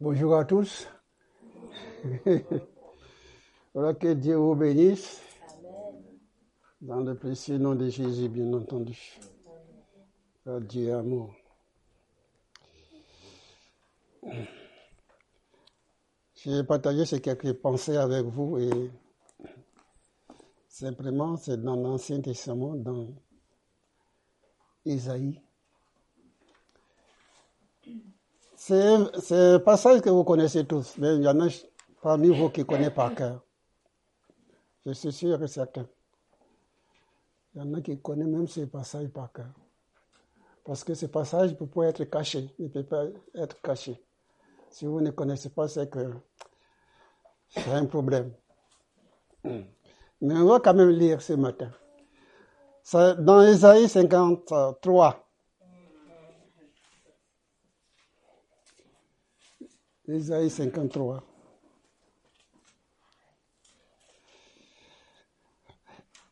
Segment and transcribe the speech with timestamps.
[0.00, 0.86] Bonjour à tous.
[3.74, 5.20] voilà que Dieu vous bénisse.
[6.80, 9.18] Dans le précieux nom de Jésus, bien entendu.
[10.46, 11.34] Dieu amour.
[16.36, 18.92] Je vais partager ces quelques pensées avec vous et
[20.68, 23.08] simplement c'est dans l'Ancien Testament, dans
[24.84, 25.42] Isaïe.
[28.68, 31.48] C'est un passage que vous connaissez tous, mais il y en a
[32.02, 33.40] parmi vous qui connaissent par cœur.
[34.84, 35.86] Je suis sûr et certain.
[37.54, 39.48] Il y en a qui connaissent même ce passage par cœur.
[40.66, 44.04] Parce que ce passage peut pas être caché, il ne peut pas être caché.
[44.68, 46.12] Si vous ne connaissez pas, c'est que
[47.48, 48.34] c'est un problème.
[49.44, 51.70] Mais on va quand même lire ce matin.
[52.92, 55.27] Dans Isaïe 53,
[60.08, 61.22] Isaïe 53.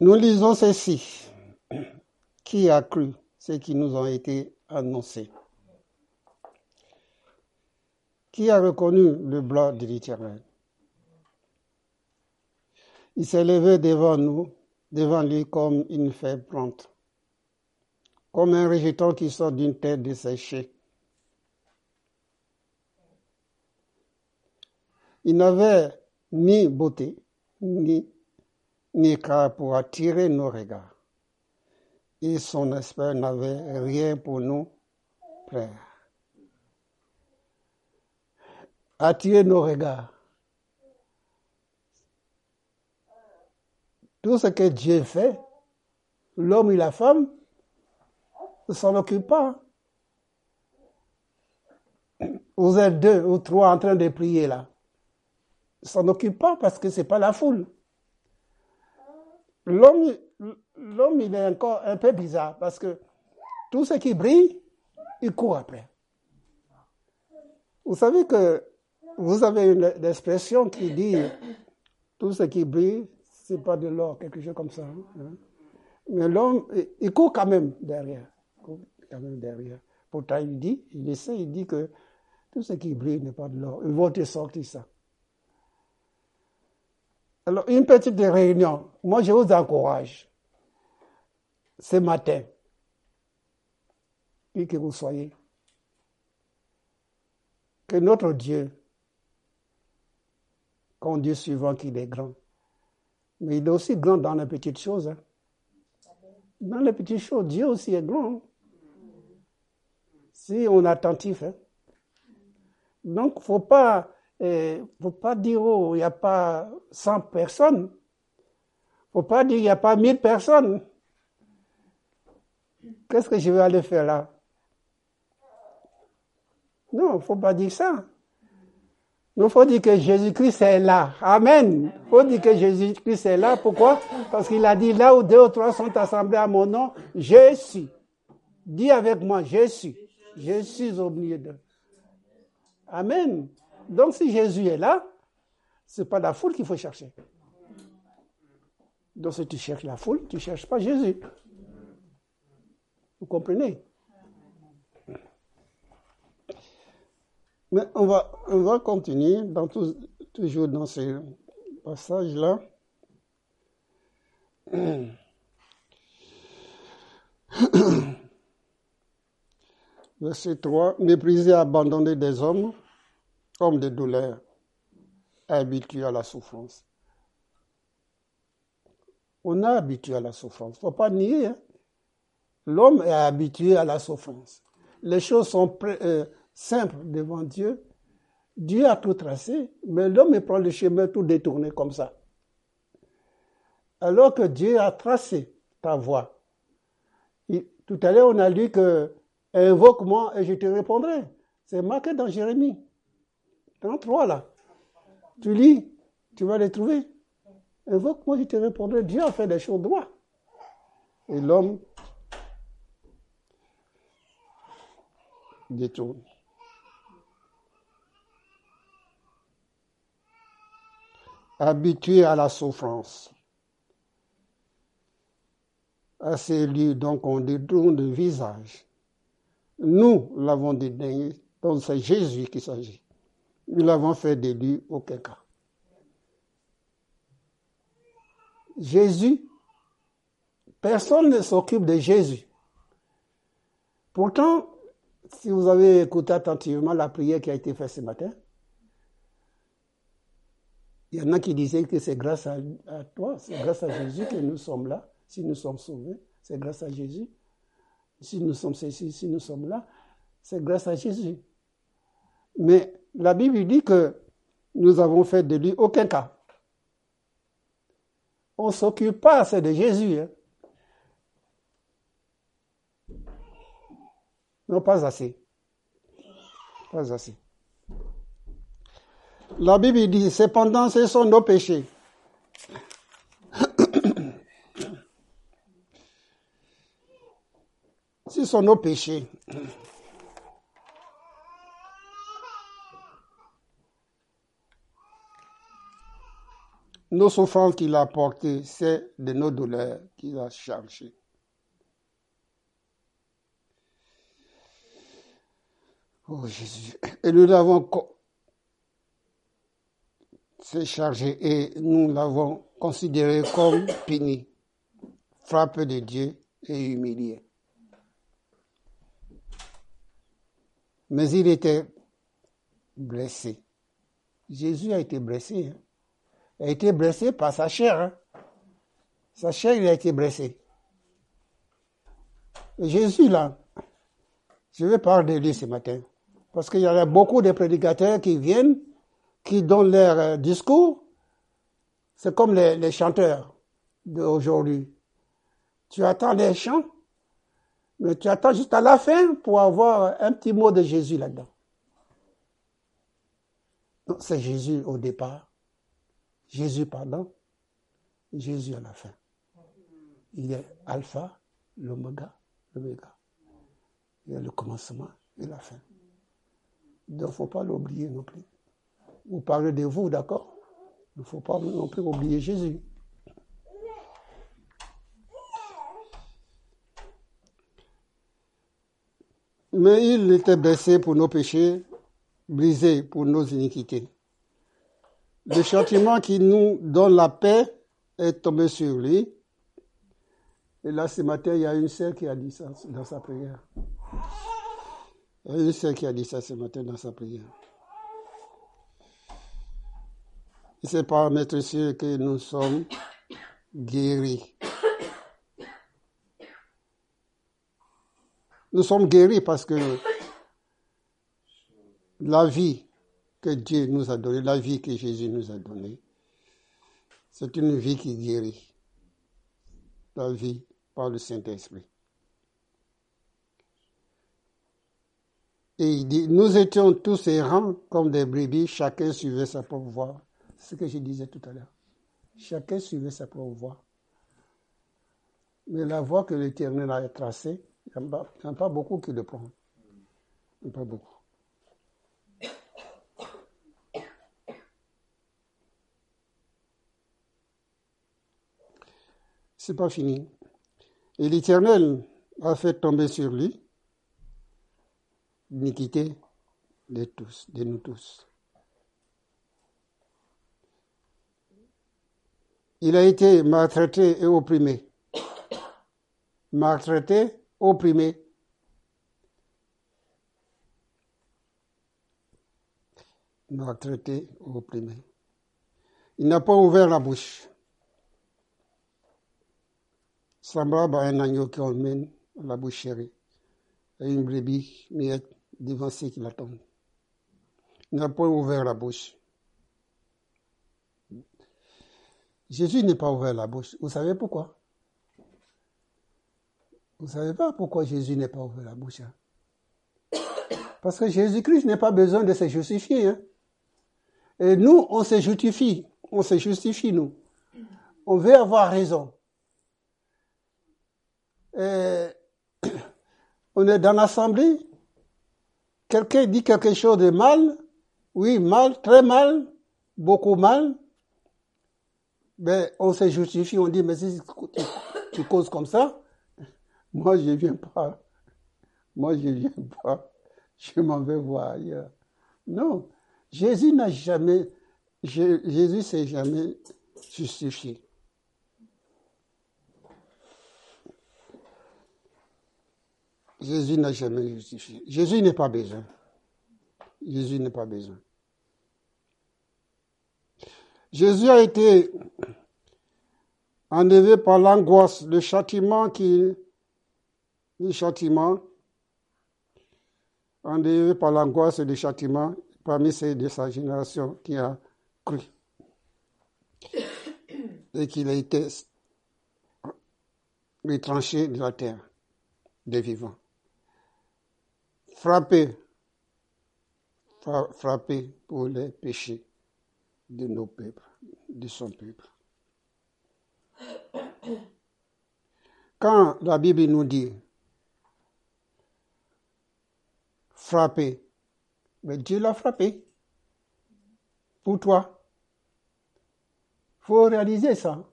[0.01, 1.29] Nous lisons ceci.
[2.43, 5.31] Qui a cru ce qui nous ont été annoncés
[8.33, 10.43] Qui a reconnu le blanc de l'Éternel?
[13.17, 14.53] Il s'est levé devant nous,
[14.93, 16.91] devant lui comme une fève plante,
[18.33, 20.76] comme un rejeton qui sort d'une terre desséchée.
[25.29, 25.93] Il n'avait
[26.31, 27.17] ni beauté,
[27.61, 28.09] ni,
[28.95, 29.17] ni
[29.57, 30.95] pour attirer nos regards.
[32.23, 34.71] Et son aspect n'avait rien pour nous
[35.49, 35.83] plaire.
[39.01, 40.13] Attirer nos regards.
[44.23, 45.41] Tout ce que Dieu fait,
[46.37, 47.29] l'homme et la femme
[48.69, 49.61] ne s'en occupent pas.
[52.57, 54.69] Vous êtes deux ou trois en train de prier là
[55.83, 57.67] s'en occupe pas parce que c'est pas la foule.
[59.65, 60.17] L'homme,
[60.77, 62.99] l'homme, il est encore un peu bizarre parce que
[63.71, 64.61] tout ce qui brille,
[65.23, 65.89] il court après.
[67.84, 68.65] Vous savez que
[69.19, 71.17] vous avez une expression qui dit
[72.19, 73.09] tout ce qui brille,
[73.45, 74.83] c'est pas de l'or, quelque chose comme ça.
[74.83, 75.33] Hein.
[76.11, 76.67] Mais l'homme,
[77.00, 78.27] il court quand même derrière.
[78.59, 78.81] Il court
[79.11, 79.79] quand même derrière.
[80.11, 81.91] Pourtant, il dit, il essaie, il dit que
[82.53, 83.83] tout ce qui brille n'est pas de l'or.
[83.84, 84.87] Il va te sortir ça.
[87.47, 88.91] Alors, une petite réunion.
[89.05, 90.29] Moi, je vous encourage.
[91.79, 92.43] Ce matin,
[94.53, 95.31] qui que vous soyez,
[97.87, 98.71] que notre Dieu,
[101.19, 102.33] Dieu suivant qu'il est grand,
[103.41, 105.06] mais il est aussi grand dans les petites choses.
[105.06, 105.17] Hein.
[106.61, 108.37] Dans les petites choses, Dieu aussi est grand.
[108.37, 108.41] Hein.
[110.33, 111.43] Si on est attentif.
[111.45, 111.55] Hein.
[113.05, 114.11] Donc, il ne faut pas
[114.41, 117.91] il ne faut pas dire, oh, il n'y a pas 100 personnes.
[118.39, 120.83] Il ne faut pas dire, il n'y a pas 1000 personnes.
[123.09, 124.31] Qu'est-ce que je vais aller faire là?
[126.93, 128.05] Non, il ne faut pas dire ça.
[129.39, 131.15] Il faut dire que Jésus-Christ est là.
[131.21, 131.93] Amen.
[131.95, 133.57] Il faut dire que Jésus-Christ est là.
[133.57, 134.01] Pourquoi?
[134.31, 137.55] Parce qu'il a dit, là où deux ou trois sont assemblés à mon nom, je
[137.55, 137.89] suis.
[138.65, 139.97] Dis avec moi, je suis.
[140.37, 141.59] Je suis au milieu d'eux.
[142.89, 143.49] Amen.
[143.89, 145.07] Donc si Jésus est là,
[145.87, 147.13] ce n'est pas la foule qu'il faut chercher.
[149.15, 151.21] Donc si tu cherches la foule, tu ne cherches pas Jésus.
[153.21, 153.83] Vous comprenez?
[157.73, 159.39] Mais on va, on va continuer
[160.33, 161.17] toujours dans ces
[161.85, 162.61] passages-là.
[170.21, 172.73] Verset 3, mépriser, abandonner des hommes
[173.61, 174.41] homme de douleur,
[175.49, 176.84] habitué à la souffrance.
[179.44, 180.77] On est habitué à la souffrance.
[180.77, 181.47] Il ne faut pas nier.
[181.47, 181.56] Hein.
[182.67, 184.62] L'homme est habitué à la souffrance.
[185.03, 187.84] Les choses sont euh, simples devant Dieu.
[188.56, 192.14] Dieu a tout tracé, mais l'homme prend le chemin tout détourné comme ça.
[194.00, 196.41] Alors que Dieu a tracé ta voie.
[197.87, 199.14] tout à l'heure, on a lu que
[199.55, 201.25] invoque-moi et je te répondrai.
[201.67, 202.76] C'est marqué dans Jérémie.
[203.81, 204.46] 33 là.
[205.43, 205.93] Tu lis,
[206.37, 207.06] tu vas les trouver.
[207.87, 210.08] Invoque, moi je te répondrai, Dieu a fait des choses droits.
[211.28, 211.78] Et l'homme
[215.70, 216.23] détourne.
[221.58, 223.32] Habitué à la souffrance.
[226.20, 228.87] À ces lieux, donc, on détourne le visage.
[229.79, 233.02] Nous l'avons dédaigné, donc c'est Jésus qui s'agit
[233.69, 235.39] nous l'avons fait de lui aucun cas.
[238.79, 239.49] Jésus,
[240.81, 242.47] personne ne s'occupe de Jésus.
[244.13, 244.69] Pourtant,
[245.33, 248.31] si vous avez écouté attentivement la prière qui a été faite ce matin,
[251.13, 252.59] il y en a qui disaient que c'est grâce à,
[253.15, 256.83] toi, c'est grâce à Jésus que nous sommes là, si nous sommes sauvés, c'est grâce
[256.83, 257.29] à Jésus.
[258.21, 259.87] Si nous sommes ceci, si nous sommes là,
[260.43, 261.39] c'est grâce à Jésus.
[262.59, 264.15] Mais la Bible dit que
[264.75, 266.33] nous avons fait de lui aucun cas.
[268.59, 270.21] On ne s'occupe pas assez de Jésus.
[270.21, 270.29] Hein.
[274.69, 275.39] Non, pas assez.
[276.91, 277.35] Pas assez.
[279.59, 281.85] La Bible dit, cependant, ce sont nos péchés.
[288.29, 289.27] ce sont nos péchés.
[297.17, 301.15] Nos souffrances qu'il a portées, c'est de nos douleurs qu'il a chargées.
[306.29, 306.93] Oh Jésus.
[307.23, 307.89] Et nous l'avons
[310.85, 314.47] chargé et nous l'avons considéré comme puni,
[315.45, 317.43] frappé de Dieu et humilié.
[321.09, 321.87] Mais il était
[322.95, 323.59] blessé.
[324.51, 325.69] Jésus a été blessé.
[325.69, 325.81] Hein.
[326.61, 328.00] A été blessé par sa chair.
[328.00, 328.12] Hein.
[329.35, 330.58] Sa chair, il a été blessé.
[332.79, 333.58] Jésus, là,
[334.73, 336.00] je vais parler de lui ce matin.
[336.53, 338.79] Parce qu'il y a beaucoup de prédicateurs qui viennent,
[339.44, 341.05] qui donnent leur euh, discours.
[342.17, 343.55] C'est comme les, chanteurs
[344.06, 344.91] d'aujourd'hui.
[345.91, 346.85] Tu attends les chants,
[348.00, 351.49] mais tu attends juste à la fin pour avoir un petit mot de Jésus là-dedans.
[354.19, 355.45] c'est Jésus au départ.
[356.48, 357.32] Jésus pardon.
[358.32, 359.12] Jésus à la fin.
[360.34, 361.38] Il est alpha,
[361.76, 362.37] l'oméga,
[362.75, 363.16] l'oméga.
[364.26, 365.08] Il y a le commencement
[365.38, 365.81] et la fin.
[367.08, 368.43] Il ne faut pas l'oublier non plus.
[369.28, 370.56] Vous parlez de vous, d'accord?
[371.16, 372.81] Il ne faut pas non plus oublier Jésus.
[379.72, 381.82] Mais il était blessé pour nos péchés,
[382.48, 384.08] brisé pour nos iniquités.
[385.46, 387.72] Le châtiment qui nous donne la paix
[388.19, 389.32] est tombé sur lui.
[390.82, 393.20] Et là, ce matin, il y a une sœur qui a dit ça dans sa
[393.20, 393.62] prière.
[395.44, 397.44] Il y a une sœur qui a dit ça ce matin dans sa prière.
[400.82, 402.84] C'est par mettre sûr que nous sommes
[403.75, 404.54] guéris.
[408.72, 409.75] Nous sommes guéris parce que
[412.20, 412.86] la vie
[413.46, 416.00] que Dieu nous a donnée, la vie que Jésus nous a donnée,
[417.31, 418.75] c'est une vie qui guérit.
[420.16, 420.66] La vie
[420.96, 421.84] par le Saint-Esprit.
[425.78, 430.20] Et il dit, nous étions tous errants comme des brebis, chacun suivait sa propre voie.
[430.56, 431.72] C'est ce que je disais tout à l'heure.
[432.37, 433.84] Chacun suivait sa propre voie.
[435.69, 437.62] Mais la voie que l'Éternel a tracée,
[437.94, 439.52] il n'y a, pas beaucoup qui le prennent.
[440.62, 441.16] Il n'y a pas beaucoup.
[449.67, 450.25] C'est pas fini.
[451.19, 452.06] Et l'Éternel
[452.41, 453.61] a fait tomber sur lui
[455.51, 456.17] l'iniquité
[456.89, 458.29] de tous, de nous tous.
[462.81, 464.89] Il a été maltraité et opprimé.
[466.53, 468.25] Maltraité, opprimé.
[473.51, 474.94] Maltraité, opprimé.
[476.19, 477.49] Il n'a pas ouvert la bouche.
[480.48, 482.08] Semblable à un agneau qui emmène
[482.41, 483.10] la bouche chérie
[483.98, 486.60] et une brebis muette devant ceux qui l'attendent.
[487.91, 489.17] Il n'a pas ouvert la bouche.
[492.48, 493.76] Jésus n'est pas ouvert la bouche.
[493.81, 494.56] Vous savez pourquoi?
[497.00, 499.12] Vous savez pas pourquoi Jésus n'est pas ouvert la bouche hein?
[500.81, 503.08] Parce que Jésus-Christ n'a pas besoin de se justifier.
[503.08, 503.20] Hein?
[504.38, 505.88] Et nous, on se justifie.
[506.12, 507.17] On se justifie, nous.
[508.06, 509.12] On veut avoir raison.
[511.58, 512.07] Et
[513.55, 514.59] on est dans l'assemblée,
[515.88, 517.57] quelqu'un dit quelque chose de mal,
[518.14, 519.46] oui, mal, très mal,
[519.96, 520.75] beaucoup mal,
[522.38, 524.20] mais on se justifie, on dit, mais si
[525.12, 525.98] tu, causes comme ça,
[526.92, 527.98] moi je ne viens pas.
[528.94, 530.11] Moi je ne viens pas.
[530.59, 531.90] Je m'en vais voir ailleurs.
[532.46, 532.88] Non,
[533.31, 534.51] Jésus n'a jamais,
[535.03, 536.59] Jésus s'est jamais
[537.11, 537.83] justifié.
[543.46, 544.83] Jésus n'a jamais justifié.
[544.87, 545.85] Jésus n'est pas besoin.
[547.07, 547.98] Jésus n'est pas besoin.
[550.92, 551.90] Jésus a été
[553.70, 556.35] enlevé par l'angoisse, le châtiment qui,
[557.61, 558.40] le châtiment,
[560.42, 564.59] enlevé par l'angoisse et le châtiment parmi ceux de sa génération qui a
[565.05, 565.20] cru
[567.74, 568.48] et qu'il a été
[570.64, 571.79] retranché de la terre
[572.66, 573.14] des vivants,
[574.96, 575.57] frappé,
[577.53, 579.24] frappé pour les péchés
[580.09, 580.83] de nos peuples,
[581.29, 582.09] de son peuple.
[585.79, 587.12] Quand la Bible nous dit
[590.35, 591.03] frapper,
[591.83, 592.83] mais Dieu l'a frappé
[594.42, 595.03] pour toi.
[596.81, 597.85] Il faut réaliser ça.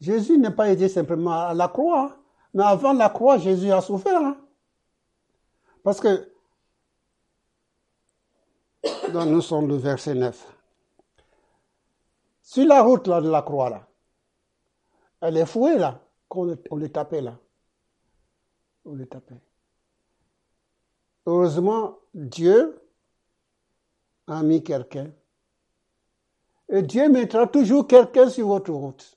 [0.00, 2.16] Jésus n'est pas été simplement à la croix,
[2.54, 4.20] mais avant la croix, Jésus a souffert.
[4.20, 4.41] Hein.
[5.82, 6.32] Parce que,
[9.12, 10.52] nous sommes le verset 9,
[12.42, 13.88] sur la route là, de la croix, là,
[15.20, 17.38] elle est fouée là, qu'on on le tapait là.
[18.84, 19.40] On le tapait.
[21.24, 22.80] Heureusement, Dieu
[24.26, 25.12] a mis quelqu'un.
[26.68, 29.16] Et Dieu mettra toujours quelqu'un sur votre route.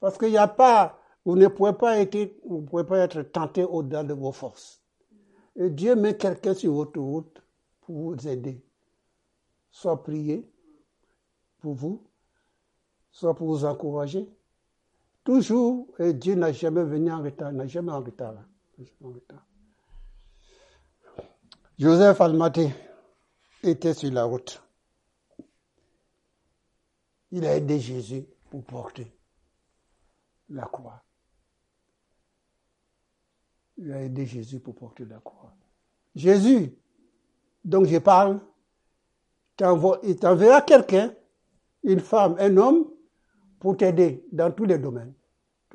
[0.00, 4.83] Parce qu'il n'y a pas, vous ne pouvez pas être tenté au-delà de vos forces.
[5.56, 7.42] Et Dieu met quelqu'un sur votre route
[7.82, 8.62] pour vous aider.
[9.70, 10.48] Soit prier
[11.60, 12.02] pour vous,
[13.10, 14.28] soit pour vous encourager,
[15.24, 18.34] Toujours, et Dieu n'a jamais venu en retard, n'a jamais en retard.
[21.78, 22.74] Joseph Almaté
[23.62, 24.62] était sur la route.
[27.30, 29.10] Il a aidé Jésus pour porter
[30.50, 31.02] la croix.
[33.76, 35.54] Il a aidé Jésus pour porter la croix.
[36.14, 36.72] Jésus,
[37.64, 38.40] donc je parle,
[40.02, 41.14] il t'enverra quelqu'un,
[41.82, 42.90] une femme, un homme,
[43.58, 45.14] pour t'aider dans tous les domaines,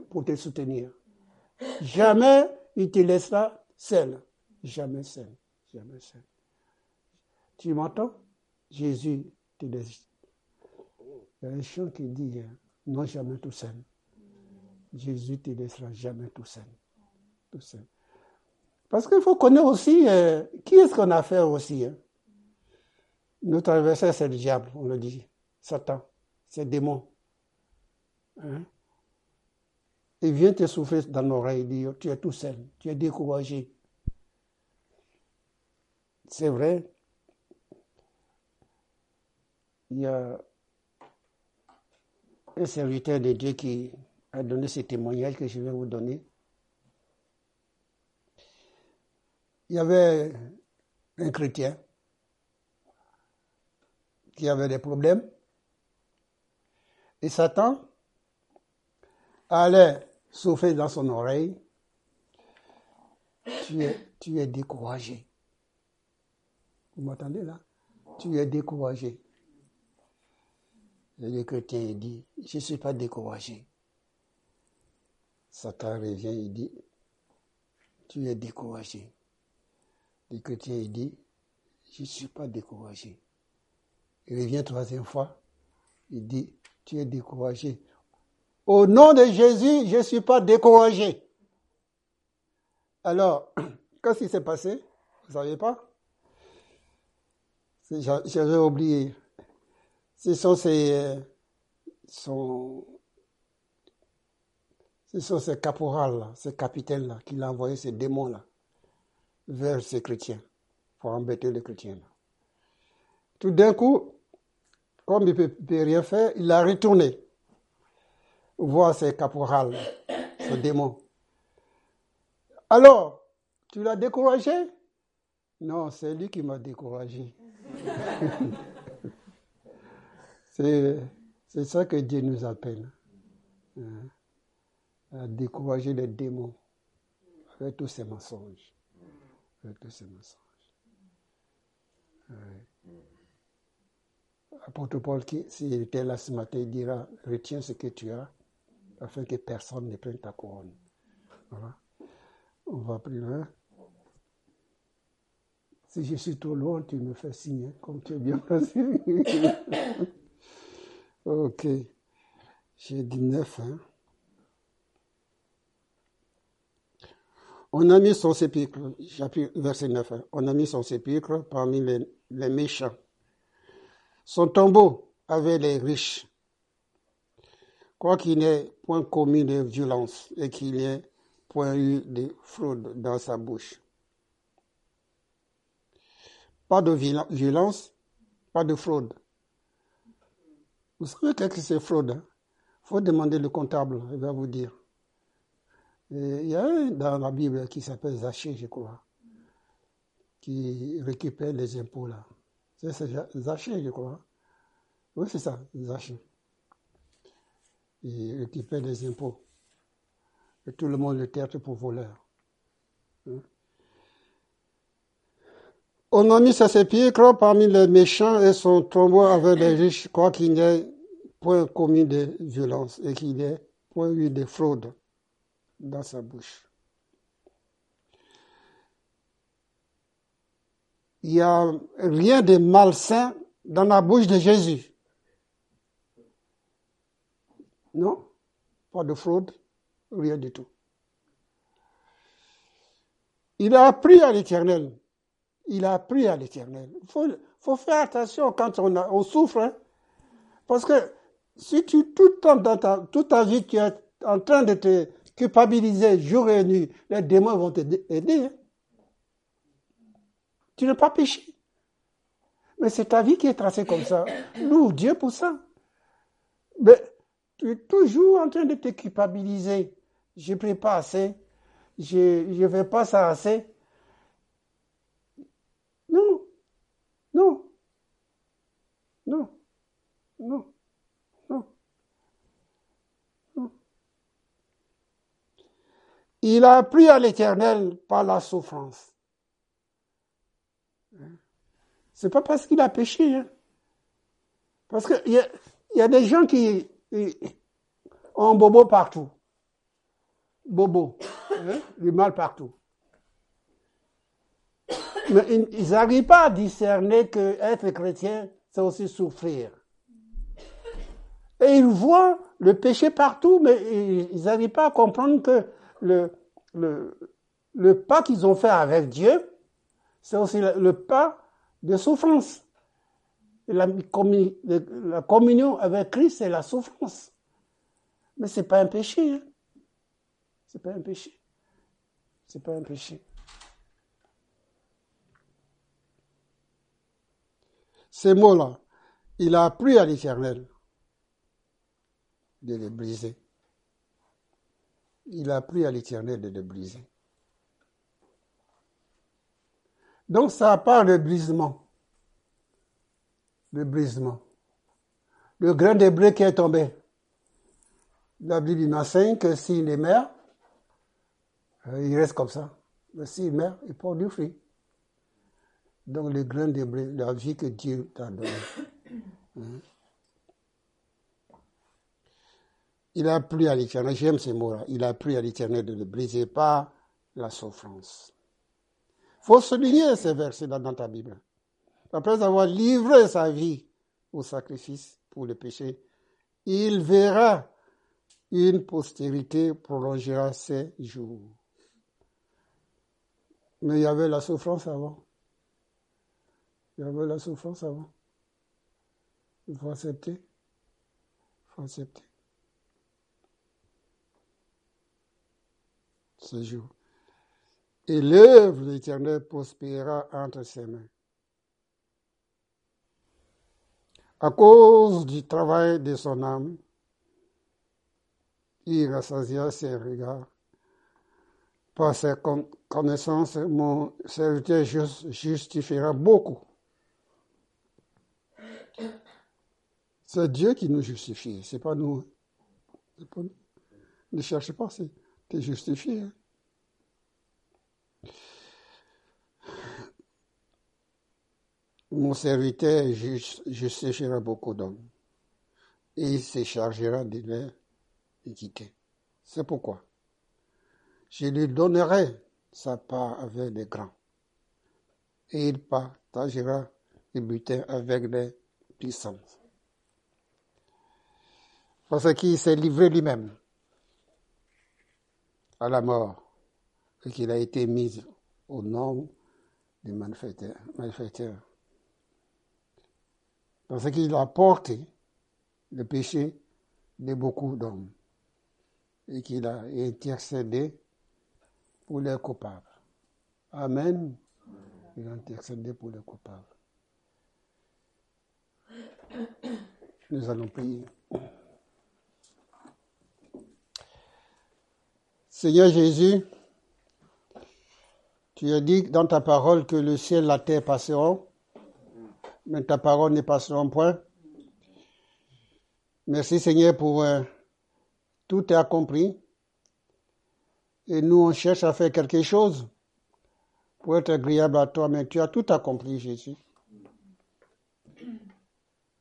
[0.09, 0.91] pour te soutenir.
[1.81, 4.21] Jamais il te laissera seul.
[4.63, 5.29] Jamais seul.
[5.73, 6.21] Jamais seul.
[7.57, 8.13] Tu m'entends?
[8.69, 9.25] Jésus
[9.57, 10.05] te laisse.
[11.41, 13.75] Il y a un chant qui dit hein, non jamais tout seul.
[14.93, 16.63] Jésus te laissera jamais tout seul.
[17.51, 17.85] Tout seul.
[18.89, 21.85] Parce qu'il faut connaître aussi euh, qui est-ce qu'on a affaire aussi.
[21.85, 21.95] Hein?
[23.43, 25.27] Notre adversaire, c'est le diable, on le dit.
[25.61, 26.01] Satan,
[26.47, 27.07] c'est démon.
[28.41, 28.63] Hein?
[30.21, 33.71] Il vient te souffler dans l'oreille, dire tu es tout seul, tu es découragé.
[36.27, 36.91] C'est vrai,
[39.89, 40.39] il y a
[42.57, 43.91] un serviteur de Dieu qui
[44.31, 46.23] a donné ce témoignage que je vais vous donner.
[49.69, 50.33] Il y avait
[51.19, 51.77] un chrétien
[54.35, 55.29] qui avait des problèmes
[57.21, 57.79] et Satan
[59.49, 61.55] allait souffler dans son oreille,
[64.19, 65.27] tu es, découragé.
[66.95, 67.59] Vous m'entendez là?
[68.19, 69.21] Tu es découragé.
[71.19, 73.67] le chrétien dit, je ne suis pas découragé.
[75.51, 76.71] Satan revient, il dit,
[78.07, 79.13] tu es découragé.
[80.31, 81.17] Le chrétien il dit,
[81.91, 83.19] je ne suis pas découragé.
[84.27, 85.41] Il revient troisième fois,
[86.09, 86.53] il dit,
[86.85, 87.81] tu es découragé.
[88.65, 91.27] Au nom de Jésus, je ne suis pas découragé.
[93.03, 93.51] Alors,
[94.03, 94.83] qu'est-ce qui s'est passé?
[95.23, 95.91] Vous ne savez pas?
[97.89, 99.15] J'avais oublié.
[100.15, 101.17] Ce sont ces,
[102.07, 102.85] sont,
[105.07, 108.45] ce sont ces caporales, ces capitaines-là, qui l'ont envoyé ces démons-là
[109.49, 110.41] vers ces chrétiens
[110.99, 111.97] pour embêter les chrétiens.
[113.39, 114.13] Tout d'un coup,
[115.05, 117.19] comme il ne peut rien faire, il a retourné
[118.57, 119.75] voir ces caporales,
[120.39, 120.97] ce démon.
[122.69, 123.23] Alors,
[123.71, 124.51] tu l'as découragé?
[125.61, 127.33] Non, c'est lui qui m'a découragé.
[130.51, 132.89] c'est ça que Dieu nous appelle.
[133.77, 134.09] Hein,
[135.11, 136.53] à décourager les démons
[137.59, 138.73] avec tous ces mensonges.
[139.63, 140.49] Avec tous ces mensonges.
[144.65, 148.31] Apôtre Paul, s'il était là ce matin, il dira, retiens ce que tu as
[148.99, 150.73] afin que personne ne prenne ta couronne.
[151.49, 151.75] Voilà.
[152.65, 153.47] On va plus loin.
[155.87, 158.79] Si je suis trop loin, tu me fais signer, comme tu es bien placé.
[161.25, 161.67] ok.
[162.75, 163.59] J'ai dit 9.
[163.59, 163.79] Hein.
[167.71, 168.79] On a mis son sépulcre,
[169.55, 170.23] verset 9, hein.
[170.31, 171.99] on a mis son sépulcre parmi les,
[172.31, 172.95] les méchants.
[174.25, 176.27] Son tombeau avait les riches.
[177.99, 181.03] Quoi qu'il n'ait point commis de violence et qu'il n'y ait
[181.47, 183.81] point eu de fraude dans sa bouche.
[186.67, 187.93] Pas de violence,
[188.53, 189.13] pas de fraude.
[190.99, 192.23] Vous savez qu'est-ce que c'est fraude Il hein?
[192.83, 194.78] faut demander le comptable, il va vous dire.
[196.11, 199.03] Il y a un dans la Bible qui s'appelle Zachée, je crois,
[200.41, 202.25] qui récupère les impôts là.
[202.77, 202.91] C'est
[203.35, 204.19] Zachée, je crois.
[205.15, 206.19] Oui, c'est ça, Zachée.
[208.01, 209.45] Il récupère les impôts.
[210.65, 212.25] Et tout le monde le traite pour voleur.
[213.27, 213.41] Hein?
[216.11, 220.07] On a mis à ses pieds parmi les méchants et son tombeau avec les riches,
[220.07, 220.89] quoi qu'il n'y ait
[221.39, 223.59] point commis de violence et qu'il n'y ait
[223.91, 224.91] point eu de fraude
[225.79, 226.67] dans sa bouche.
[231.23, 234.93] Il n'y a rien de malsain dans la bouche de Jésus.
[237.93, 238.25] Non,
[238.91, 239.51] pas de fraude,
[240.11, 240.67] rien du tout.
[243.57, 244.99] Il a appris à l'éternel
[245.69, 246.89] il a appris à l'éternel.
[247.01, 249.59] Il faut, faire attention quand on, souffre.
[249.59, 249.73] Hein.
[250.67, 250.93] Parce que
[251.55, 253.93] si tu, tout le temps, dans toute ta vie, tu es
[254.25, 255.07] en train de te
[255.39, 258.05] culpabiliser jour et nuit, les démons vont t'aider.
[258.11, 258.49] Hein.
[260.75, 261.55] Tu n'as pas péché.
[262.79, 264.25] Mais c'est ta vie qui est tracée comme ça.
[264.57, 265.57] Loue Dieu pour ça.
[266.81, 267.01] Mais
[267.57, 269.93] tu es toujours en train de te culpabiliser.
[270.35, 271.33] Je ne prie pas assez.
[271.97, 273.65] Je ne fais pas ça assez.
[276.09, 276.41] Non.
[277.33, 277.63] Non.
[279.25, 279.49] Non.
[280.39, 280.73] Non.
[281.49, 281.65] Non.
[286.41, 289.13] Il a appris à l'éternel par la souffrance.
[292.13, 293.35] C'est pas parce qu'il a péché.
[293.35, 293.47] Hein.
[294.87, 296.87] Parce qu'il y, y, a des gens qui
[298.35, 299.29] ont bobo partout.
[300.65, 301.17] Bobo.
[301.51, 301.79] Hein?
[301.97, 302.73] Du mal partout.
[305.29, 309.69] Mais ils n'arrivent pas à discerner que être chrétien, c'est aussi souffrir.
[311.61, 313.77] Et ils voient le péché partout, mais
[314.31, 315.65] ils n'arrivent pas à comprendre que
[316.01, 316.31] le,
[318.07, 319.49] pas qu'ils ont fait avec Dieu,
[320.21, 321.37] c'est aussi le, pas
[321.83, 322.63] de souffrance.
[323.67, 323.87] La,
[325.21, 327.31] communion avec Christ, c'est la souffrance.
[328.37, 329.33] Mais c'est pas un péché.
[329.33, 329.41] Hein.
[330.65, 331.39] C'est pas un péché.
[332.45, 333.21] C'est pas un péché.
[338.09, 338.79] Ces mots-là,
[339.37, 340.67] il a appris à l'Éternel
[342.61, 343.37] de les briser.
[345.31, 347.05] Il a appris à l'Éternel de les briser.
[350.27, 351.87] Donc ça part le brisement.
[353.71, 354.41] Le brisement.
[355.59, 356.89] Le grain de blé qui est tombé.
[358.41, 360.29] La Bible m'enseigne que s'il est mère,
[361.87, 362.77] euh, il reste comme ça.
[363.13, 364.55] Mais s'il meurt, il porte du fruit.
[366.07, 368.49] Donc le grain de blé, la vie que Dieu t'a donnée.
[369.57, 369.81] Hein?
[373.19, 376.05] Il a pris à l'éternel, j'aime ces mots-là, il a pris à l'éternel de ne
[376.05, 376.93] briser pas
[377.35, 378.33] la souffrance.
[379.41, 381.37] Il faut souligner ces versets dans ta Bible.
[382.13, 383.85] Après avoir livré sa vie
[384.31, 386.01] au sacrifice pour le péché,
[386.65, 387.69] il verra
[388.51, 391.41] une postérité prolongera ses jours.
[393.81, 395.25] Mais il y avait la souffrance avant.
[396.97, 398.13] Il y avait la souffrance avant.
[399.67, 400.31] Il faut accepter.
[400.31, 402.28] Il faut accepter.
[406.49, 406.89] Ce jour.
[408.07, 411.07] Et l'œuvre de l'Éternel prospérera entre ses mains.
[414.39, 416.75] À cause du travail de son âme,
[418.87, 420.47] il rassasia ses regards.
[421.93, 422.33] Par ses
[422.87, 426.65] connaissances, mon serviteur justifiera beaucoup.
[430.25, 432.23] C'est Dieu qui nous justifie, c'est pas nous.
[433.29, 433.53] Pas nous.
[434.31, 435.11] Ne cherchez pas, c'est
[435.61, 436.21] justifié.
[436.21, 436.31] Hein.
[442.11, 443.05] Mon serviteur
[443.67, 445.09] justifiera beaucoup d'hommes
[446.17, 447.71] et il se chargera de leur
[448.45, 448.93] équité.
[449.43, 450.03] C'est pourquoi
[451.29, 452.35] je lui donnerai
[452.71, 454.13] sa part avec les grands
[455.51, 456.89] et il partagera
[457.33, 458.57] le butin avec les
[458.97, 459.39] puissants.
[462.09, 463.55] Parce qu'il s'est livré lui-même
[465.79, 466.48] à la mort
[467.25, 468.23] et qu'il a été mis
[468.67, 469.29] au nom
[470.03, 470.77] des malfaiteurs.
[473.87, 474.99] Parce qu'il a porté
[475.91, 476.55] le péché
[477.17, 478.09] de beaucoup d'hommes
[479.27, 480.97] et qu'il a intercédé
[482.05, 482.83] pour les coupables.
[483.71, 484.35] Amen.
[485.17, 486.63] Il a intercédé pour les coupables.
[490.31, 491.05] Nous allons prier.
[495.49, 496.43] Seigneur Jésus,
[498.59, 501.47] tu as dit dans ta parole que le ciel et la terre passeront,
[502.65, 504.19] mais ta parole ne passera point.
[506.27, 507.41] Merci Seigneur pour euh,
[508.49, 509.39] tout est accompli.
[511.07, 512.85] Et nous, on cherche à faire quelque chose
[513.99, 516.57] pour être agréable à toi, mais tu as tout accompli, Jésus.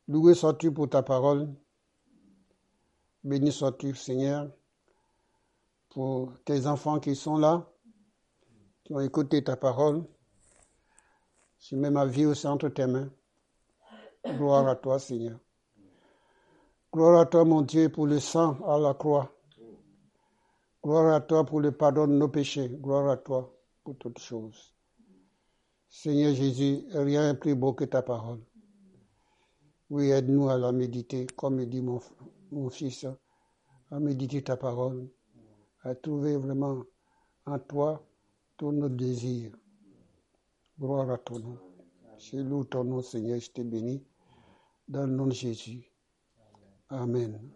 [0.09, 1.49] Loué sois-tu pour ta parole.
[3.23, 4.51] Béni sois-tu, Seigneur,
[5.91, 7.65] pour tes enfants qui sont là,
[8.89, 10.03] qui écouté ta parole.
[11.61, 13.11] Je mets ma vie aussi entre tes mains.
[14.25, 15.39] Gloire à toi, Seigneur.
[16.93, 19.31] Gloire à toi, mon Dieu, pour le sang à la croix.
[20.83, 22.69] Gloire à toi pour le pardon de nos péchés.
[22.69, 24.75] Gloire à toi pour toutes choses.
[25.91, 28.41] Seigneur Jésus, rien n'est plus beau que ta parole.
[29.91, 32.01] Oui, aide-nous à la méditer, comme dit mon,
[32.53, 33.07] mon fils,
[33.91, 35.09] à méditer ta parole,
[35.83, 36.85] à trouver vraiment
[37.47, 38.08] en toi
[38.59, 39.53] tous nos désirs.
[40.79, 41.59] Gloire à ton nom.
[42.19, 44.05] Je loue ton nom, Seigneur, je te bénis.
[44.89, 45.93] Dans le nom de Jésus.
[46.89, 47.41] Amen.